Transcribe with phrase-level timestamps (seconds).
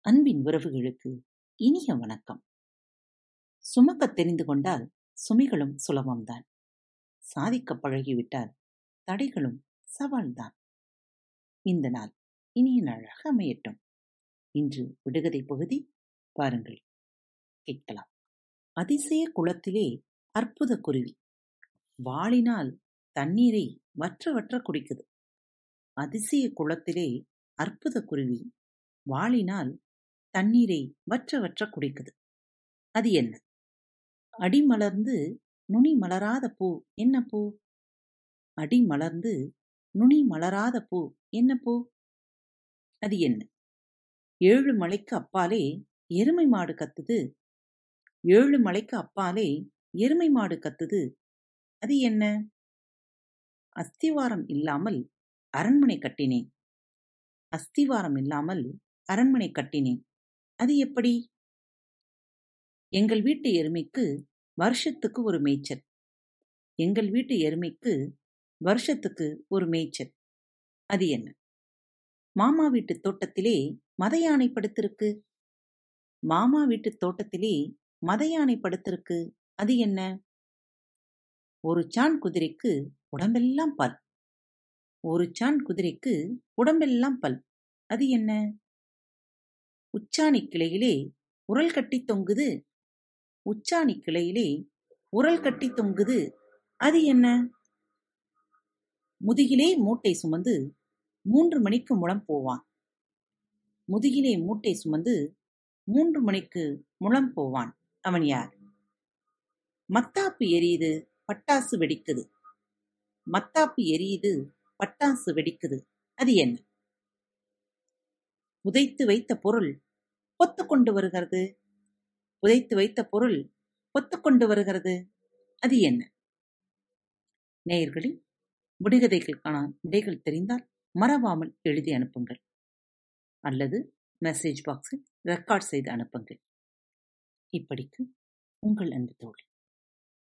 [0.00, 1.22] அன்பின் உறவுகளுக்கு
[1.56, 2.44] இனிய வணக்கம்.
[3.58, 6.42] சுமக்கத் தெரிந்து கொண்டால் சுமைகளும் சுலபம்தான்.
[7.16, 8.52] சாதிக்கப் பழகிவிட்டால்
[9.10, 9.58] தடைகளும்
[9.98, 10.52] சவால்தான்.
[11.62, 12.16] இந்த நாள்
[12.52, 13.78] இனிய நாளாக அமையட்டும்.
[14.50, 15.94] இன்று விடுகதை பகுதி
[16.32, 16.84] பாருங்கள்.
[17.62, 18.10] கேட்கலாம்.
[18.72, 21.18] அதிசய குளத்திலே அற்புத குருவி.
[21.94, 22.80] வாளினால்
[23.12, 25.02] தண்ணீரை வற்ற வற்ற குடிக்குது.
[25.96, 27.24] அதிசய குளத்திலே
[27.58, 28.40] அற்புத குருவி
[29.06, 29.80] வாளினால்
[30.34, 32.12] தண்ணீரை வற்ற வற்ற குடிக்குது.
[32.94, 33.32] அது என்ன?
[34.30, 37.58] அடி மலர்ந்து நுனி மலராத பூ என்ன பூ?
[38.58, 39.54] அடி மலர்ந்து
[39.94, 41.00] நுனி மலராத பூ
[41.30, 41.90] என்ன பூ?
[43.02, 43.48] அது என்ன?
[44.40, 47.18] ஏழு மலைக்கு அப்பாலே எருமை மாடு கத்துது.
[48.24, 49.48] ஏழு மலைக்கு அப்பாலே
[49.90, 51.14] எருமை மாடு கத்துது.
[51.82, 52.24] அது என்ன?
[53.78, 55.10] அஸ்திவாரம் இல்லாமல்
[55.50, 56.48] அரண்மனை கட்டினேன்.
[57.48, 60.00] அஸ்திவாரம் இல்லாமல் அரண்மனை கட்டினேன்.
[60.54, 61.30] அது எப்படி?
[62.88, 64.22] எங்கள் வீட்டு எருமைக்கு
[64.54, 65.82] வருஷத்துக்கு ஒரு மேய்ச்சல்.
[66.74, 68.12] எங்கள் வீட்டு எருமைக்கு
[68.56, 70.12] வருஷத்துக்கு ஒரு மேய்ச்சல்.
[70.86, 71.34] அது என்ன?
[72.32, 75.20] மாமா வீட்டு தோட்டத்திலே மத யானை படுத்திருக்கு.
[76.26, 79.30] மாமா வீட்டு தோட்டத்திலே மத யானை படுத்திருக்கு.
[79.54, 80.20] அது என்ன?
[81.60, 84.00] ஒரு சான் குதிரைக்கு உடம்பெல்லாம் பல்.
[85.00, 87.44] ஒரு சான் குதிரைக்கு உடம்பெல்லாம் பல்.
[87.86, 88.54] அது என்ன?
[89.98, 91.14] உச்சாணி கிளையிலே
[91.44, 92.62] உரல் கட்டி தொங்குது.
[93.50, 94.68] உச்சாணி கிளையிலே
[95.08, 96.32] உரல் கட்டி தொங்குது.
[96.76, 97.50] அது என்ன?
[99.16, 100.78] முதுகிலே மூட்டை சுமந்து
[101.20, 102.68] மூன்று மணிக்கு முளம் போவான்.
[103.84, 105.38] முதுகிலே மூட்டை சுமந்து
[105.84, 107.78] மூன்று மணிக்கு முளம் போவான்.
[108.00, 108.58] அவன் யார்?
[109.92, 111.07] மத்தாப்பு எரியுது.
[111.32, 112.30] பட்டாசு வெடிக்குது.
[113.32, 114.50] மத்தாப்பு எரியுது
[114.84, 115.86] பட்டாசு வெடிக்குது.
[116.14, 116.62] அது என்ன?
[118.60, 119.84] புதைத்து வைத்த பொருள்
[120.40, 121.60] பொத்து கொண்டு வருகிறது.
[122.38, 123.52] புதைத்து வைத்த பொருள்
[123.94, 125.12] பொத்து கொண்டு வருகிறது.
[125.58, 126.12] அது என்ன?
[127.68, 128.24] நேயர்களில்
[128.84, 132.42] முடிகதைகளுக்கான விடைகள் தெரிந்தால் மறவாமல் எழுதி அனுப்புங்கள்.
[133.40, 133.94] அல்லது
[134.24, 136.40] மெசேஜ் பாக்ஸில் ரெக்கார்ட் செய்து அனுப்புங்கள்.
[137.52, 138.02] இப்படிக்கு
[138.66, 139.44] உங்கள் அன்பு தோழி.